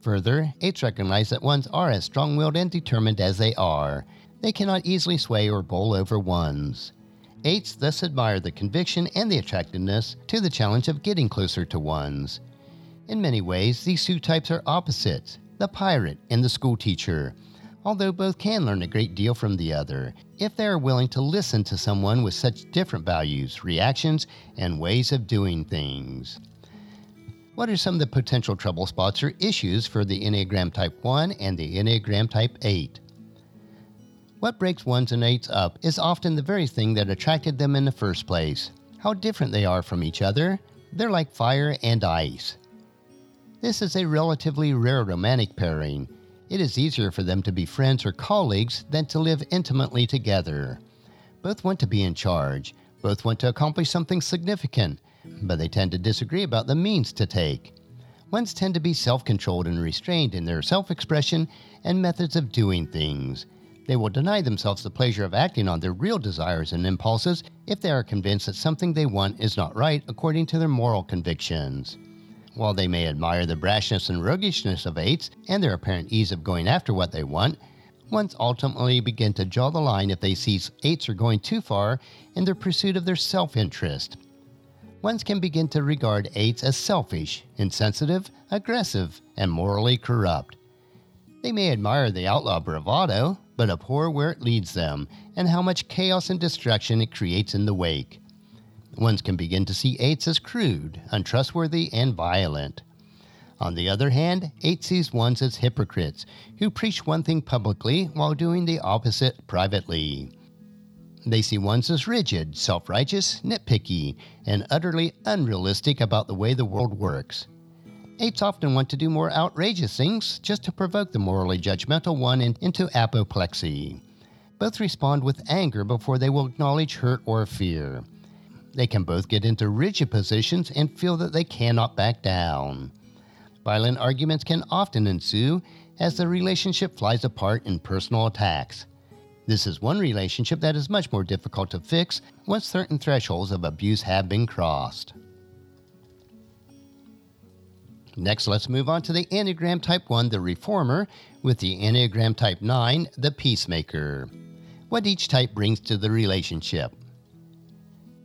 Further, 0.00 0.52
eights 0.60 0.82
recognize 0.82 1.30
that 1.30 1.40
ones 1.40 1.68
are 1.68 1.90
as 1.90 2.06
strong 2.06 2.36
willed 2.36 2.56
and 2.56 2.68
determined 2.68 3.20
as 3.20 3.38
they 3.38 3.54
are. 3.54 4.04
They 4.40 4.50
cannot 4.50 4.84
easily 4.84 5.16
sway 5.16 5.48
or 5.48 5.62
bowl 5.62 5.94
over 5.94 6.18
ones. 6.18 6.90
Eights 7.44 7.76
thus 7.76 8.02
admire 8.02 8.40
the 8.40 8.50
conviction 8.50 9.06
and 9.14 9.30
the 9.30 9.38
attractiveness 9.38 10.16
to 10.26 10.40
the 10.40 10.50
challenge 10.50 10.88
of 10.88 11.04
getting 11.04 11.28
closer 11.28 11.64
to 11.66 11.78
ones. 11.78 12.40
In 13.06 13.22
many 13.22 13.40
ways, 13.40 13.84
these 13.84 14.04
two 14.04 14.18
types 14.18 14.50
are 14.50 14.64
opposites 14.66 15.38
the 15.58 15.68
pirate 15.68 16.18
and 16.30 16.42
the 16.42 16.48
schoolteacher, 16.48 17.36
although 17.84 18.10
both 18.10 18.38
can 18.38 18.66
learn 18.66 18.82
a 18.82 18.88
great 18.88 19.14
deal 19.14 19.36
from 19.36 19.56
the 19.56 19.72
other 19.72 20.12
if 20.38 20.56
they 20.56 20.66
are 20.66 20.78
willing 20.78 21.06
to 21.06 21.20
listen 21.20 21.62
to 21.62 21.78
someone 21.78 22.24
with 22.24 22.34
such 22.34 22.68
different 22.72 23.06
values, 23.06 23.62
reactions, 23.62 24.26
and 24.56 24.80
ways 24.80 25.12
of 25.12 25.28
doing 25.28 25.64
things. 25.64 26.40
What 27.56 27.70
are 27.70 27.76
some 27.78 27.94
of 27.94 28.00
the 28.00 28.06
potential 28.06 28.54
trouble 28.54 28.84
spots 28.84 29.22
or 29.22 29.32
issues 29.38 29.86
for 29.86 30.04
the 30.04 30.20
Enneagram 30.20 30.74
Type 30.74 31.02
1 31.02 31.32
and 31.32 31.56
the 31.56 31.78
Enneagram 31.78 32.28
Type 32.28 32.58
8? 32.60 33.00
What 34.40 34.58
breaks 34.58 34.84
ones 34.84 35.12
and 35.12 35.24
eights 35.24 35.48
up 35.48 35.78
is 35.80 35.98
often 35.98 36.36
the 36.36 36.42
very 36.42 36.66
thing 36.66 36.92
that 36.92 37.08
attracted 37.08 37.56
them 37.56 37.74
in 37.74 37.86
the 37.86 37.90
first 37.90 38.26
place. 38.26 38.72
How 38.98 39.14
different 39.14 39.54
they 39.54 39.64
are 39.64 39.82
from 39.82 40.04
each 40.04 40.20
other. 40.20 40.60
They're 40.92 41.08
like 41.08 41.32
fire 41.32 41.74
and 41.82 42.04
ice. 42.04 42.58
This 43.62 43.80
is 43.80 43.96
a 43.96 44.04
relatively 44.04 44.74
rare 44.74 45.02
romantic 45.02 45.56
pairing. 45.56 46.06
It 46.50 46.60
is 46.60 46.76
easier 46.76 47.10
for 47.10 47.22
them 47.22 47.42
to 47.44 47.52
be 47.52 47.64
friends 47.64 48.04
or 48.04 48.12
colleagues 48.12 48.84
than 48.90 49.06
to 49.06 49.18
live 49.18 49.42
intimately 49.50 50.06
together. 50.06 50.78
Both 51.40 51.64
want 51.64 51.80
to 51.80 51.86
be 51.86 52.02
in 52.02 52.12
charge, 52.12 52.74
both 53.00 53.24
want 53.24 53.38
to 53.40 53.48
accomplish 53.48 53.88
something 53.88 54.20
significant, 54.20 55.00
but 55.42 55.58
they 55.58 55.68
tend 55.68 55.92
to 55.92 55.98
disagree 55.98 56.42
about 56.42 56.66
the 56.66 56.74
means 56.74 57.12
to 57.12 57.26
take. 57.26 57.74
Ones 58.30 58.52
tend 58.52 58.74
to 58.74 58.80
be 58.80 58.92
self 58.92 59.24
controlled 59.24 59.66
and 59.66 59.80
restrained 59.80 60.34
in 60.34 60.44
their 60.44 60.62
self 60.62 60.90
expression 60.90 61.48
and 61.84 62.02
methods 62.02 62.36
of 62.36 62.50
doing 62.50 62.86
things. 62.86 63.46
They 63.86 63.94
will 63.94 64.08
deny 64.08 64.40
themselves 64.40 64.82
the 64.82 64.90
pleasure 64.90 65.24
of 65.24 65.32
acting 65.32 65.68
on 65.68 65.78
their 65.78 65.92
real 65.92 66.18
desires 66.18 66.72
and 66.72 66.84
impulses 66.84 67.44
if 67.68 67.80
they 67.80 67.92
are 67.92 68.02
convinced 68.02 68.46
that 68.46 68.56
something 68.56 68.92
they 68.92 69.06
want 69.06 69.40
is 69.40 69.56
not 69.56 69.76
right 69.76 70.02
according 70.08 70.46
to 70.46 70.58
their 70.58 70.68
moral 70.68 71.04
convictions. 71.04 71.96
While 72.54 72.74
they 72.74 72.88
may 72.88 73.06
admire 73.06 73.46
the 73.46 73.54
brashness 73.54 74.10
and 74.10 74.24
roguishness 74.24 74.86
of 74.86 74.98
eights 74.98 75.30
and 75.46 75.62
their 75.62 75.74
apparent 75.74 76.10
ease 76.10 76.32
of 76.32 76.42
going 76.42 76.66
after 76.66 76.92
what 76.92 77.12
they 77.12 77.22
want, 77.22 77.58
ones 78.10 78.34
ultimately 78.40 78.98
begin 78.98 79.34
to 79.34 79.44
draw 79.44 79.70
the 79.70 79.80
line 79.80 80.10
if 80.10 80.20
they 80.20 80.34
see 80.34 80.60
eights 80.82 81.08
are 81.08 81.14
going 81.14 81.38
too 81.38 81.60
far 81.60 82.00
in 82.34 82.44
their 82.44 82.54
pursuit 82.54 82.96
of 82.96 83.04
their 83.04 83.14
self 83.14 83.56
interest. 83.56 84.16
Ones 85.02 85.22
can 85.22 85.40
begin 85.40 85.68
to 85.68 85.82
regard 85.82 86.30
eights 86.34 86.64
as 86.64 86.76
selfish, 86.76 87.44
insensitive, 87.56 88.30
aggressive, 88.50 89.20
and 89.36 89.50
morally 89.50 89.96
corrupt. 89.96 90.56
They 91.42 91.52
may 91.52 91.70
admire 91.70 92.10
the 92.10 92.26
outlaw 92.26 92.60
bravado, 92.60 93.38
but 93.56 93.70
abhor 93.70 94.10
where 94.10 94.32
it 94.32 94.42
leads 94.42 94.74
them 94.74 95.06
and 95.36 95.48
how 95.48 95.62
much 95.62 95.88
chaos 95.88 96.30
and 96.30 96.40
destruction 96.40 97.00
it 97.00 97.14
creates 97.14 97.54
in 97.54 97.66
the 97.66 97.74
wake. 97.74 98.20
Ones 98.96 99.22
can 99.22 99.36
begin 99.36 99.64
to 99.66 99.74
see 99.74 99.96
eights 100.00 100.26
as 100.26 100.38
crude, 100.38 101.00
untrustworthy, 101.10 101.92
and 101.92 102.14
violent. 102.14 102.82
On 103.60 103.74
the 103.74 103.88
other 103.88 104.10
hand, 104.10 104.50
eight 104.62 104.84
sees 104.84 105.12
ones 105.12 105.40
as 105.40 105.56
hypocrites 105.56 106.26
who 106.58 106.70
preach 106.70 107.06
one 107.06 107.22
thing 107.22 107.42
publicly 107.42 108.06
while 108.14 108.34
doing 108.34 108.64
the 108.64 108.80
opposite 108.80 109.46
privately. 109.46 110.30
They 111.26 111.42
see 111.42 111.58
ones 111.58 111.90
as 111.90 112.06
rigid, 112.06 112.56
self 112.56 112.88
righteous, 112.88 113.40
nitpicky, 113.42 114.14
and 114.46 114.64
utterly 114.70 115.12
unrealistic 115.24 116.00
about 116.00 116.28
the 116.28 116.34
way 116.34 116.54
the 116.54 116.64
world 116.64 116.96
works. 116.96 117.48
Eights 118.20 118.42
often 118.42 118.74
want 118.74 118.88
to 118.90 118.96
do 118.96 119.10
more 119.10 119.32
outrageous 119.32 119.96
things 119.96 120.38
just 120.38 120.62
to 120.64 120.72
provoke 120.72 121.12
the 121.12 121.18
morally 121.18 121.58
judgmental 121.58 122.16
one 122.16 122.40
in, 122.40 122.56
into 122.60 122.88
apoplexy. 122.94 124.00
Both 124.60 124.78
respond 124.78 125.24
with 125.24 125.42
anger 125.50 125.82
before 125.82 126.16
they 126.16 126.30
will 126.30 126.46
acknowledge 126.46 126.94
hurt 126.94 127.20
or 127.26 127.44
fear. 127.44 128.04
They 128.74 128.86
can 128.86 129.02
both 129.02 129.28
get 129.28 129.44
into 129.44 129.68
rigid 129.68 130.12
positions 130.12 130.70
and 130.70 130.98
feel 130.98 131.16
that 131.16 131.32
they 131.32 131.44
cannot 131.44 131.96
back 131.96 132.22
down. 132.22 132.92
Violent 133.64 133.98
arguments 133.98 134.44
can 134.44 134.62
often 134.70 135.08
ensue 135.08 135.60
as 135.98 136.16
the 136.16 136.28
relationship 136.28 136.96
flies 136.96 137.24
apart 137.24 137.66
in 137.66 137.80
personal 137.80 138.26
attacks. 138.26 138.86
This 139.46 139.66
is 139.66 139.80
one 139.80 139.98
relationship 139.98 140.60
that 140.60 140.74
is 140.74 140.90
much 140.90 141.12
more 141.12 141.22
difficult 141.22 141.70
to 141.70 141.80
fix 141.80 142.20
once 142.46 142.66
certain 142.66 142.98
thresholds 142.98 143.52
of 143.52 143.64
abuse 143.64 144.02
have 144.02 144.28
been 144.28 144.46
crossed. 144.46 145.14
Next, 148.16 148.48
let's 148.48 148.68
move 148.68 148.88
on 148.88 149.02
to 149.02 149.12
the 149.12 149.26
Enneagram 149.26 149.80
Type 149.80 150.08
1, 150.08 150.30
the 150.30 150.40
Reformer, 150.40 151.06
with 151.42 151.58
the 151.58 151.78
Enneagram 151.78 152.34
Type 152.34 152.62
9, 152.62 153.08
the 153.18 153.30
Peacemaker. 153.30 154.28
What 154.88 155.06
each 155.06 155.28
type 155.28 155.54
brings 155.54 155.80
to 155.80 155.96
the 155.96 156.10
relationship. 156.10 156.92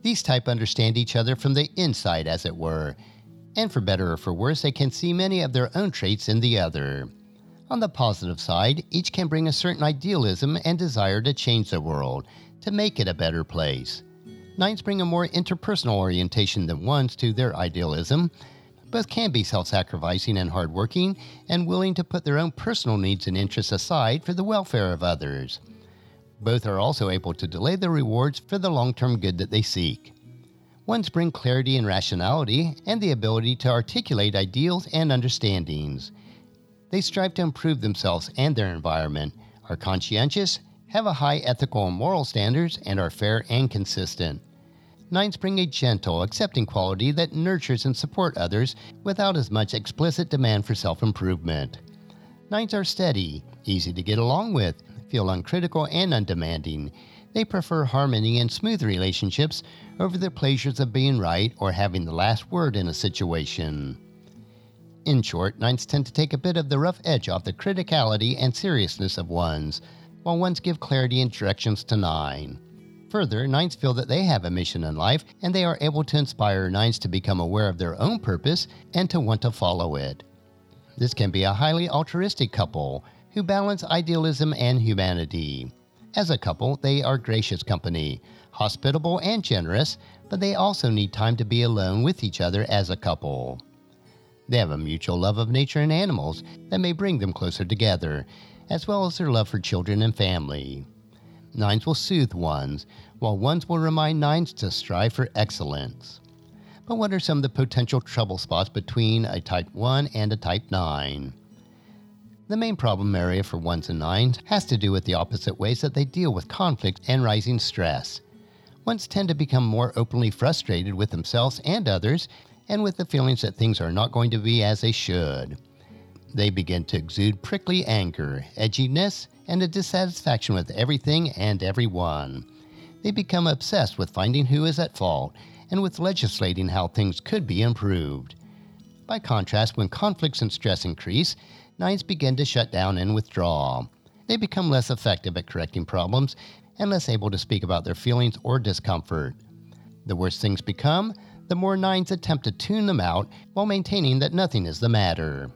These 0.02 0.24
type 0.24 0.48
understand 0.48 0.98
each 0.98 1.16
other 1.16 1.36
from 1.36 1.54
the 1.54 1.70
inside, 1.76 2.26
as 2.26 2.46
it 2.46 2.56
were, 2.56 2.96
and 3.58 3.72
for 3.72 3.82
better 3.82 4.14
or 4.14 4.18
for 4.18 4.34
worse, 4.34 4.62
they 4.62 4.72
can 4.72 4.90
see 4.90 5.14
many 5.14 5.42
of 5.42 5.54
their 5.54 5.70
own 5.76 5.92
traits 5.92 6.30
in 6.30 6.40
the 6.40 6.58
other. 6.58 7.08
On 7.72 7.80
the 7.80 7.88
positive 7.88 8.42
side, 8.42 8.84
each 8.90 9.14
can 9.14 9.30
bring 9.30 9.48
a 9.48 9.54
certain 9.54 9.82
idealism 9.82 10.58
and 10.66 10.78
desire 10.78 11.22
to 11.22 11.34
change 11.34 11.70
the 11.70 11.80
world, 11.80 12.28
to 12.60 12.70
make 12.70 13.00
it 13.00 13.08
a 13.08 13.14
better 13.14 13.46
place. 13.46 14.04
Nines 14.58 14.82
bring 14.82 15.00
a 15.00 15.06
more 15.06 15.30
interpersonal 15.30 15.96
orientation 15.96 16.66
than 16.66 16.86
ones 16.86 17.16
to 17.16 17.32
their 17.32 17.56
idealism. 17.56 18.30
Both 18.90 19.08
can 19.08 19.32
be 19.32 19.46
self 19.46 19.68
sacrificing 19.68 20.38
and 20.38 20.50
hardworking, 20.50 21.16
and 21.48 21.66
willing 21.66 21.94
to 21.94 22.04
put 22.04 22.26
their 22.26 22.40
own 22.40 22.52
personal 22.52 22.98
needs 22.98 23.26
and 23.28 23.38
interests 23.38 23.72
aside 23.72 24.26
for 24.26 24.34
the 24.34 24.44
welfare 24.44 24.92
of 24.92 25.02
others. 25.02 25.62
Both 26.42 26.68
are 26.68 26.78
also 26.78 27.08
able 27.08 27.34
to 27.36 27.48
delay 27.48 27.78
the 27.78 27.90
rewards 27.90 28.40
for 28.40 28.58
the 28.58 28.70
long 28.70 28.94
term 28.94 29.18
good 29.18 29.38
that 29.38 29.50
they 29.50 29.62
seek. 29.62 30.12
Ones 30.86 31.08
bring 31.08 31.32
clarity 31.32 31.78
and 31.78 31.88
rationality 31.88 32.76
and 32.86 33.00
the 33.00 33.12
ability 33.12 33.56
to 33.56 33.70
articulate 33.70 34.36
ideals 34.36 34.88
and 34.88 35.10
understandings. 35.10 36.12
They 36.92 37.02
strive 37.02 37.34
to 37.36 37.42
improve 37.42 37.82
themselves 37.82 38.30
and 38.38 38.56
their 38.56 38.74
environment, 38.74 39.34
are 39.70 39.78
conscientious, 39.78 40.60
have 40.88 41.06
a 41.06 41.14
high 41.14 41.38
ethical 41.38 41.88
and 41.88 41.96
moral 41.96 42.26
standards, 42.26 42.78
and 42.86 43.00
are 43.00 43.10
fair 43.10 43.46
and 43.50 43.72
consistent. 43.72 44.42
Nines 45.10 45.38
bring 45.38 45.60
a 45.60 45.66
gentle, 45.66 46.22
accepting 46.22 46.66
quality 46.66 47.12
that 47.14 47.34
nurtures 47.34 47.86
and 47.86 47.96
supports 47.96 48.38
others 48.38 48.76
without 49.04 49.36
as 49.36 49.50
much 49.50 49.74
explicit 49.74 50.30
demand 50.30 50.66
for 50.66 50.76
self 50.76 51.02
improvement. 51.02 51.80
Nines 52.50 52.74
are 52.74 52.84
steady, 52.84 53.44
easy 53.64 53.94
to 53.94 54.04
get 54.04 54.20
along 54.20 54.54
with, 54.54 54.84
feel 55.10 55.30
uncritical 55.30 55.88
and 55.92 56.14
undemanding, 56.14 56.92
they 57.34 57.46
prefer 57.46 57.86
harmony 57.86 58.40
and 58.40 58.52
smooth 58.52 58.84
relationships 58.84 59.64
over 60.00 60.18
the 60.18 60.32
pleasures 60.32 60.80
of 60.80 60.92
being 60.92 61.18
right 61.18 61.54
or 61.58 61.72
having 61.72 62.04
the 62.04 62.14
last 62.14 62.52
word 62.52 62.76
in 62.76 62.88
a 62.88 62.94
situation. 62.94 63.98
In 65.06 65.24
short, 65.24 65.58
nines 65.58 65.88
tend 65.88 66.06
to 66.06 66.14
take 66.14 66.34
a 66.34 66.38
bit 66.38 66.58
of 66.58 66.70
the 66.70 66.78
rough 66.78 67.02
edge 67.06 67.28
off 67.28 67.44
the 67.44 67.54
criticality 67.54 68.36
and 68.38 68.56
seriousness 68.56 69.18
of 69.18 69.30
ones, 69.30 69.82
while 70.22 70.38
ones 70.38 70.60
give 70.60 70.80
clarity 70.80 71.22
and 71.22 71.32
directions 71.32 71.84
to 71.86 71.98
nine. 71.98 72.60
Further, 73.10 73.48
nines 73.48 73.74
feel 73.74 73.96
that 73.96 74.08
they 74.08 74.24
have 74.24 74.46
a 74.46 74.52
mission 74.52 74.84
in 74.84 74.96
life 74.96 75.26
and 75.42 75.56
they 75.56 75.66
are 75.66 75.78
able 75.82 76.04
to 76.04 76.18
inspire 76.18 76.70
nines 76.70 77.00
to 77.00 77.08
become 77.08 77.40
aware 77.40 77.68
of 77.68 77.80
their 77.80 78.00
own 78.00 78.20
purpose 78.20 78.68
and 78.94 79.10
to 79.10 79.20
want 79.20 79.42
to 79.42 79.52
follow 79.52 79.96
it. 79.96 80.24
This 80.98 81.16
can 81.16 81.32
be 81.32 81.44
a 81.44 81.54
highly 81.54 81.90
altruistic 81.90 82.52
couple 82.52 83.04
who 83.32 83.42
balance 83.42 83.84
idealism 83.84 84.54
and 84.54 84.80
humanity. 84.80 85.74
As 86.16 86.30
a 86.30 86.38
couple, 86.38 86.78
they 86.78 87.02
are 87.02 87.18
gracious 87.18 87.64
company, 87.64 88.22
hospitable 88.52 89.18
and 89.20 89.44
generous, 89.44 89.98
but 90.30 90.40
they 90.40 90.54
also 90.54 90.92
need 90.92 91.12
time 91.12 91.36
to 91.38 91.46
be 91.46 91.64
alone 91.64 92.04
with 92.04 92.24
each 92.24 92.40
other 92.40 92.68
as 92.70 92.92
a 92.92 92.96
couple. 92.96 93.60
They 94.52 94.58
have 94.58 94.72
a 94.72 94.78
mutual 94.78 95.18
love 95.18 95.38
of 95.38 95.50
nature 95.50 95.80
and 95.80 95.94
animals 95.94 96.44
that 96.68 96.80
may 96.80 96.92
bring 96.92 97.20
them 97.20 97.32
closer 97.32 97.64
together, 97.64 98.26
as 98.70 98.86
well 98.86 99.06
as 99.06 99.18
their 99.18 99.32
love 99.32 99.48
for 99.48 99.60
children 99.60 100.02
and 100.02 100.14
family. 100.14 100.86
Nines 101.54 101.86
will 101.86 101.94
soothe 101.96 102.34
ones, 102.34 102.86
while 103.20 103.38
ones 103.38 103.70
will 103.70 103.80
remind 103.80 104.20
nines 104.20 104.52
to 104.56 104.70
strive 104.70 105.14
for 105.14 105.30
excellence. 105.36 106.20
But 106.86 106.96
what 106.96 107.14
are 107.14 107.20
some 107.22 107.38
of 107.38 107.44
the 107.44 107.48
potential 107.48 108.02
trouble 108.02 108.38
spots 108.38 108.68
between 108.68 109.24
a 109.24 109.40
type 109.40 109.70
1 109.72 110.10
and 110.14 110.34
a 110.34 110.36
type 110.36 110.64
9? 110.70 111.34
The 112.50 112.58
main 112.58 112.76
problem 112.76 113.16
area 113.16 113.44
for 113.44 113.56
ones 113.56 113.88
and 113.88 114.00
nines 114.00 114.40
has 114.44 114.66
to 114.66 114.78
do 114.78 114.92
with 114.92 115.06
the 115.06 115.14
opposite 115.14 115.62
ways 115.62 115.80
that 115.80 115.94
they 115.94 116.04
deal 116.04 116.34
with 116.34 116.50
conflict 116.50 117.00
and 117.08 117.24
rising 117.24 117.58
stress. 117.58 118.20
Ones 118.84 119.08
tend 119.08 119.30
to 119.30 119.34
become 119.34 119.64
more 119.66 119.94
openly 119.96 120.30
frustrated 120.30 120.94
with 120.94 121.12
themselves 121.12 121.62
and 121.64 121.88
others, 121.88 122.28
and 122.72 122.82
with 122.82 122.96
the 122.96 123.06
feelings 123.06 123.42
that 123.42 123.58
things 123.58 123.82
are 123.82 123.92
not 123.92 124.14
going 124.14 124.32
to 124.32 124.38
be 124.38 124.64
as 124.64 124.80
they 124.80 124.94
should. 124.94 125.58
They 126.34 126.50
begin 126.50 126.86
to 126.86 126.98
exude 126.98 127.42
prickly 127.42 127.86
anger, 127.86 128.46
edginess, 128.58 129.28
and 129.50 129.62
a 129.62 129.68
dissatisfaction 129.68 130.56
with 130.56 130.72
everything 130.72 131.32
and 131.32 131.62
everyone. 131.62 132.46
They 133.04 133.12
become 133.12 133.46
obsessed 133.46 133.98
with 133.98 134.12
finding 134.12 134.46
who 134.46 134.64
is 134.64 134.80
at 134.80 134.98
fault 134.98 135.36
and 135.70 135.84
with 135.84 136.00
legislating 136.00 136.70
how 136.70 136.88
things 136.88 137.20
could 137.20 137.46
be 137.46 137.62
improved. 137.62 138.36
By 139.06 139.20
contrast, 139.20 139.76
when 139.76 139.90
conflicts 139.90 140.42
and 140.42 140.52
stress 140.52 140.86
increase, 140.86 141.36
nines 141.78 142.04
begin 142.04 142.38
to 142.38 142.46
shut 142.46 142.72
down 142.72 142.98
and 142.98 143.14
withdraw. 143.14 143.86
They 144.28 144.38
become 144.38 144.70
less 144.70 144.90
effective 144.90 145.36
at 145.36 145.48
correcting 145.48 145.86
problems 145.86 146.38
and 146.80 146.90
less 146.90 147.10
able 147.10 147.32
to 147.32 147.38
speak 147.38 147.64
about 147.64 147.84
their 147.84 147.96
feelings 147.96 148.38
or 148.44 148.60
discomfort. 148.60 149.36
The 150.06 150.16
worse 150.16 150.40
things 150.40 150.62
become, 150.62 151.14
the 151.48 151.56
more 151.56 151.78
nines 151.78 152.12
attempt 152.12 152.44
to 152.46 152.52
tune 152.52 152.86
them 152.86 153.00
out 153.00 153.30
while 153.54 153.66
maintaining 153.66 154.20
that 154.20 154.34
nothing 154.34 154.66
is 154.66 154.80
the 154.80 154.90
matter. 154.90 155.50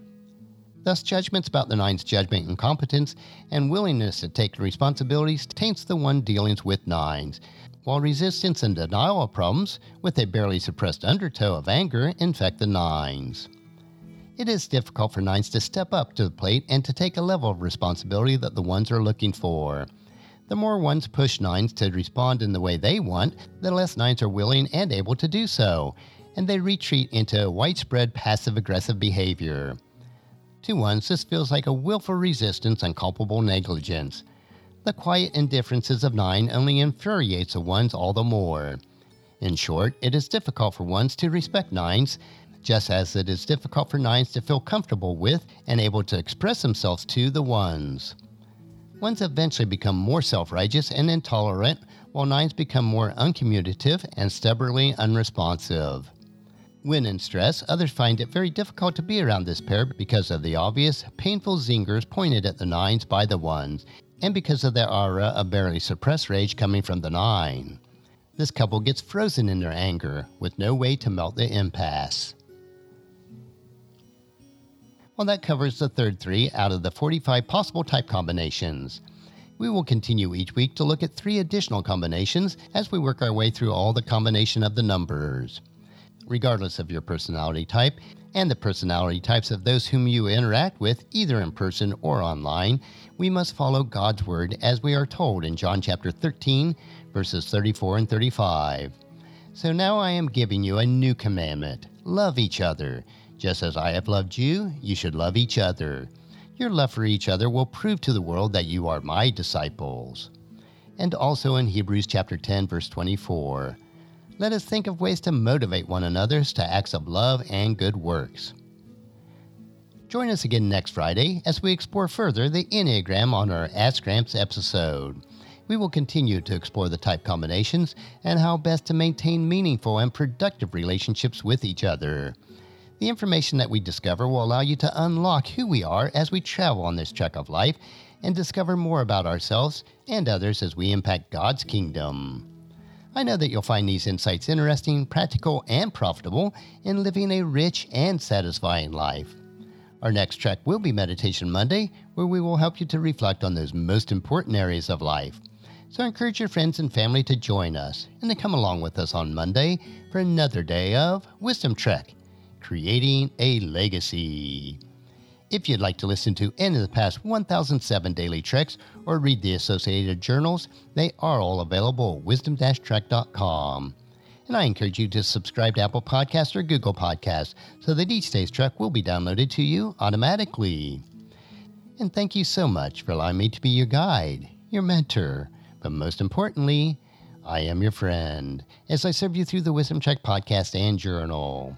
Thus, 0.83 1.03
judgments 1.03 1.47
about 1.47 1.69
the 1.69 1.75
nine's 1.75 2.03
judgment 2.03 2.47
and 2.47 2.57
competence 2.57 3.15
and 3.51 3.71
willingness 3.71 4.19
to 4.19 4.29
take 4.29 4.59
responsibilities 4.59 5.45
taints 5.45 5.83
the 5.83 5.95
one 5.95 6.21
dealings 6.21 6.63
with 6.63 6.85
nines, 6.85 7.41
while 7.83 7.99
resistance 7.99 8.63
and 8.63 8.75
denial 8.75 9.21
of 9.21 9.33
problems, 9.33 9.79
with 10.01 10.17
a 10.19 10.25
barely 10.25 10.59
suppressed 10.59 11.03
undertow 11.03 11.55
of 11.55 11.67
anger, 11.67 12.13
infect 12.19 12.59
the 12.59 12.67
nines 12.67 13.49
it 14.37 14.49
is 14.49 14.67
difficult 14.67 15.13
for 15.13 15.21
nines 15.21 15.49
to 15.49 15.61
step 15.61 15.93
up 15.93 16.13
to 16.13 16.25
the 16.25 16.31
plate 16.31 16.65
and 16.69 16.83
to 16.83 16.93
take 16.93 17.17
a 17.17 17.21
level 17.21 17.49
of 17.49 17.61
responsibility 17.61 18.35
that 18.37 18.55
the 18.55 18.61
ones 18.61 18.91
are 18.91 19.03
looking 19.03 19.31
for. 19.31 19.85
The 20.47 20.55
more 20.55 20.77
ones 20.77 21.07
push 21.07 21.41
nines 21.41 21.73
to 21.73 21.89
respond 21.89 22.43
in 22.43 22.53
the 22.53 22.61
way 22.61 22.77
they 22.77 22.99
want, 22.99 23.35
the 23.61 23.71
less 23.71 23.97
nines 23.97 24.21
are 24.21 24.29
willing 24.29 24.69
and 24.73 24.91
able 24.91 25.15
to 25.15 25.27
do 25.27 25.47
so, 25.47 25.95
and 26.35 26.47
they 26.47 26.59
retreat 26.59 27.09
into 27.11 27.49
widespread 27.49 28.13
passive 28.13 28.55
aggressive 28.55 28.99
behavior. 28.99 29.75
To 30.63 30.73
ones, 30.73 31.07
this 31.07 31.23
feels 31.23 31.51
like 31.51 31.65
a 31.65 31.73
willful 31.73 32.13
resistance 32.13 32.83
and 32.83 32.95
culpable 32.95 33.41
negligence. 33.41 34.23
The 34.83 34.93
quiet 34.93 35.35
indifferences 35.35 36.03
of 36.03 36.13
nine 36.13 36.51
only 36.51 36.79
infuriates 36.79 37.53
the 37.53 37.61
ones 37.61 37.95
all 37.95 38.13
the 38.13 38.23
more. 38.23 38.77
In 39.41 39.55
short, 39.55 39.95
it 40.03 40.13
is 40.13 40.27
difficult 40.27 40.75
for 40.75 40.83
ones 40.83 41.15
to 41.15 41.31
respect 41.31 41.71
nines, 41.71 42.19
just 42.61 42.91
as 42.91 43.15
it 43.15 43.29
is 43.29 43.45
difficult 43.45 43.89
for 43.89 43.97
nines 43.97 44.31
to 44.33 44.41
feel 44.41 44.59
comfortable 44.59 45.17
with 45.17 45.45
and 45.65 45.81
able 45.81 46.03
to 46.03 46.19
express 46.19 46.61
themselves 46.61 47.03
to 47.05 47.31
the 47.31 47.41
ones. 47.41 48.15
Ones 49.01 49.21
eventually 49.21 49.65
become 49.65 49.95
more 49.95 50.21
self 50.21 50.51
righteous 50.51 50.89
and 50.89 51.09
intolerant, 51.09 51.79
while 52.13 52.25
nines 52.25 52.53
become 52.53 52.85
more 52.85 53.13
uncommunicative 53.17 54.05
and 54.15 54.31
stubbornly 54.31 54.95
unresponsive. 54.97 56.09
When 56.81 57.05
in 57.05 57.19
stress, 57.19 57.63
others 57.67 57.91
find 57.91 58.21
it 58.21 58.29
very 58.29 58.49
difficult 58.49 58.95
to 58.95 59.01
be 59.01 59.21
around 59.21 59.45
this 59.45 59.59
pair 59.59 59.85
because 59.85 60.31
of 60.31 60.43
the 60.43 60.55
obvious, 60.55 61.03
painful 61.17 61.57
zingers 61.57 62.09
pointed 62.09 62.45
at 62.45 62.57
the 62.57 62.65
nines 62.65 63.03
by 63.03 63.25
the 63.25 63.37
ones, 63.37 63.85
and 64.21 64.33
because 64.33 64.63
of 64.63 64.73
the 64.73 64.89
aura 64.89 65.25
of 65.27 65.49
barely 65.49 65.79
suppressed 65.79 66.29
rage 66.29 66.55
coming 66.55 66.81
from 66.81 67.01
the 67.01 67.09
nine. 67.09 67.79
This 68.37 68.51
couple 68.51 68.79
gets 68.79 69.01
frozen 69.01 69.49
in 69.49 69.59
their 69.59 69.71
anger, 69.71 70.27
with 70.39 70.57
no 70.57 70.73
way 70.73 70.95
to 70.97 71.09
melt 71.09 71.35
the 71.35 71.51
impasse. 71.51 72.33
Well, 75.17 75.27
that 75.27 75.41
covers 75.41 75.79
the 75.79 75.87
third 75.87 76.19
three 76.19 76.51
out 76.53 76.73
of 76.73 76.83
the 76.83 76.91
45 76.91 77.47
possible 77.47 77.85
type 77.85 78.05
combinations. 78.05 78.99
We 79.57 79.69
will 79.69 79.85
continue 79.85 80.35
each 80.35 80.55
week 80.55 80.75
to 80.75 80.83
look 80.83 81.03
at 81.03 81.15
three 81.15 81.39
additional 81.39 81.81
combinations 81.81 82.57
as 82.73 82.91
we 82.91 82.99
work 82.99 83.21
our 83.21 83.31
way 83.31 83.49
through 83.49 83.71
all 83.71 83.93
the 83.93 84.01
combination 84.01 84.61
of 84.61 84.75
the 84.75 84.83
numbers. 84.83 85.61
Regardless 86.27 86.79
of 86.79 86.91
your 86.91 86.99
personality 86.99 87.65
type 87.65 87.93
and 88.33 88.51
the 88.51 88.57
personality 88.57 89.21
types 89.21 89.51
of 89.51 89.63
those 89.63 89.87
whom 89.87 90.05
you 90.05 90.27
interact 90.27 90.81
with, 90.81 91.05
either 91.11 91.39
in 91.39 91.53
person 91.53 91.93
or 92.01 92.21
online, 92.21 92.81
we 93.17 93.29
must 93.29 93.55
follow 93.55 93.83
God's 93.83 94.27
word 94.27 94.57
as 94.61 94.83
we 94.83 94.95
are 94.95 95.05
told 95.05 95.45
in 95.45 95.55
John 95.55 95.79
chapter 95.79 96.11
13, 96.11 96.75
verses 97.13 97.49
34 97.49 97.99
and 97.99 98.09
35. 98.09 98.91
So 99.53 99.71
now 99.71 99.97
I 99.97 100.11
am 100.11 100.27
giving 100.27 100.61
you 100.61 100.79
a 100.79 100.85
new 100.85 101.15
commandment 101.15 101.87
love 102.05 102.37
each 102.37 102.61
other. 102.61 103.03
Just 103.37 103.63
as 103.63 103.75
I 103.75 103.91
have 103.91 104.07
loved 104.07 104.37
you, 104.37 104.71
you 104.81 104.95
should 104.95 105.15
love 105.15 105.35
each 105.35 105.57
other. 105.57 106.07
Your 106.55 106.69
love 106.69 106.91
for 106.91 107.03
each 107.03 107.27
other 107.27 107.49
will 107.49 107.65
prove 107.65 107.99
to 108.01 108.13
the 108.13 108.21
world 108.21 108.53
that 108.53 108.65
you 108.65 108.87
are 108.87 109.01
my 109.01 109.29
disciples. 109.29 110.29
And 110.97 111.13
also 111.13 111.57
in 111.57 111.67
Hebrews 111.67 112.07
chapter 112.07 112.37
10 112.37 112.67
verse 112.67 112.87
24, 112.87 113.77
let 114.37 114.53
us 114.53 114.63
think 114.63 114.87
of 114.87 115.01
ways 115.01 115.19
to 115.21 115.31
motivate 115.31 115.87
one 115.87 116.03
another 116.03 116.43
to 116.43 116.73
acts 116.73 116.93
of 116.93 117.07
love 117.07 117.43
and 117.49 117.77
good 117.77 117.97
works. 117.97 118.53
Join 120.07 120.29
us 120.29 120.45
again 120.45 120.69
next 120.69 120.91
Friday 120.91 121.41
as 121.45 121.61
we 121.61 121.73
explore 121.73 122.07
further 122.07 122.47
the 122.47 122.65
Enneagram 122.65 123.33
on 123.33 123.51
our 123.51 123.69
Ask 123.73 124.03
Gramps 124.03 124.35
episode. 124.35 125.25
We 125.67 125.77
will 125.77 125.89
continue 125.89 126.41
to 126.41 126.55
explore 126.55 126.89
the 126.89 126.97
type 126.97 127.23
combinations 127.23 127.95
and 128.23 128.39
how 128.39 128.55
best 128.55 128.85
to 128.85 128.93
maintain 128.93 129.49
meaningful 129.49 129.99
and 129.99 130.13
productive 130.13 130.73
relationships 130.73 131.43
with 131.43 131.65
each 131.65 131.83
other. 131.83 132.35
The 132.99 133.09
information 133.09 133.57
that 133.57 133.69
we 133.69 133.81
discover 133.81 134.25
will 134.25 134.43
allow 134.43 134.61
you 134.61 134.77
to 134.77 135.03
unlock 135.03 135.47
who 135.47 135.67
we 135.67 135.83
are 135.83 136.11
as 136.13 136.31
we 136.31 136.39
travel 136.39 136.83
on 136.83 136.95
this 136.95 137.11
trek 137.11 137.35
of 137.35 137.49
life 137.49 137.75
and 138.23 138.33
discover 138.33 138.77
more 138.77 139.01
about 139.01 139.25
ourselves 139.25 139.83
and 140.07 140.29
others 140.29 140.63
as 140.63 140.77
we 140.77 140.93
impact 140.93 141.29
God's 141.29 141.65
kingdom. 141.65 142.47
I 143.13 143.23
know 143.23 143.35
that 143.35 143.49
you'll 143.49 143.61
find 143.61 143.87
these 143.87 144.07
insights 144.07 144.47
interesting, 144.47 145.05
practical, 145.05 145.65
and 145.67 145.93
profitable 145.93 146.55
in 146.85 147.03
living 147.03 147.31
a 147.31 147.43
rich 147.43 147.87
and 147.91 148.21
satisfying 148.21 148.91
life. 148.91 149.35
Our 150.01 150.13
next 150.13 150.37
trek 150.37 150.59
will 150.65 150.79
be 150.79 150.93
Meditation 150.93 151.51
Monday, 151.51 151.91
where 152.13 152.27
we 152.27 152.39
will 152.39 152.57
help 152.57 152.79
you 152.79 152.85
to 152.87 152.99
reflect 152.99 153.43
on 153.43 153.55
those 153.55 153.73
most 153.73 154.11
important 154.11 154.55
areas 154.55 154.89
of 154.89 155.01
life. 155.01 155.41
So 155.89 156.03
encourage 156.03 156.39
your 156.39 156.49
friends 156.49 156.79
and 156.79 156.91
family 156.91 157.23
to 157.23 157.35
join 157.35 157.75
us 157.75 158.07
and 158.21 158.31
to 158.31 158.35
come 158.37 158.53
along 158.53 158.81
with 158.81 158.99
us 158.99 159.13
on 159.13 159.33
Monday 159.33 159.79
for 160.11 160.19
another 160.19 160.63
day 160.63 160.95
of 160.95 161.27
Wisdom 161.39 161.75
Trek 161.75 162.14
Creating 162.67 163.29
a 163.37 163.59
Legacy. 163.59 164.79
If 165.51 165.69
you'd 165.69 165.79
like 165.79 165.99
to 165.99 166.07
listen 166.07 166.33
to 166.33 166.51
any 166.57 166.77
of 166.77 166.81
the 166.81 166.87
past 166.87 167.23
1007 167.23 168.13
daily 168.13 168.41
treks 168.41 168.79
or 169.05 169.19
read 169.19 169.43
the 169.43 169.53
associated 169.53 170.19
journals, 170.19 170.67
they 170.95 171.11
are 171.19 171.39
all 171.39 171.61
available 171.61 172.17
at 172.17 172.25
wisdom-trek.com. 172.25 173.93
And 174.47 174.57
I 174.57 174.63
encourage 174.63 174.97
you 174.97 175.07
to 175.09 175.21
subscribe 175.21 175.75
to 175.75 175.81
Apple 175.81 176.01
Podcasts 176.01 176.55
or 176.55 176.63
Google 176.63 176.95
Podcasts 176.95 177.53
so 177.81 177.93
that 177.93 178.09
each 178.09 178.31
day's 178.31 178.49
trek 178.49 178.79
will 178.79 178.89
be 178.89 179.03
downloaded 179.03 179.51
to 179.51 179.61
you 179.61 179.95
automatically. 179.99 181.03
And 181.99 182.11
thank 182.11 182.35
you 182.35 182.43
so 182.43 182.67
much 182.67 183.03
for 183.03 183.11
allowing 183.11 183.37
me 183.37 183.47
to 183.49 183.61
be 183.61 183.69
your 183.69 183.85
guide, 183.85 184.49
your 184.71 184.81
mentor, 184.81 185.51
but 185.83 185.91
most 185.91 186.19
importantly, 186.19 186.99
I 187.45 187.59
am 187.59 187.83
your 187.83 187.91
friend 187.91 188.65
as 188.89 189.05
I 189.05 189.11
serve 189.11 189.35
you 189.35 189.45
through 189.45 189.61
the 189.61 189.73
Wisdom 189.73 189.99
Trek 189.99 190.23
podcast 190.23 190.73
and 190.73 190.97
journal. 190.97 191.77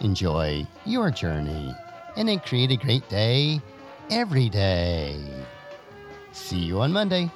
Enjoy 0.00 0.66
your 0.86 1.10
journey 1.10 1.74
and 2.16 2.28
then 2.28 2.38
create 2.40 2.70
a 2.70 2.76
great 2.76 3.08
day 3.08 3.60
every 4.10 4.48
day. 4.48 5.20
See 6.32 6.58
you 6.58 6.80
on 6.80 6.92
Monday. 6.92 7.30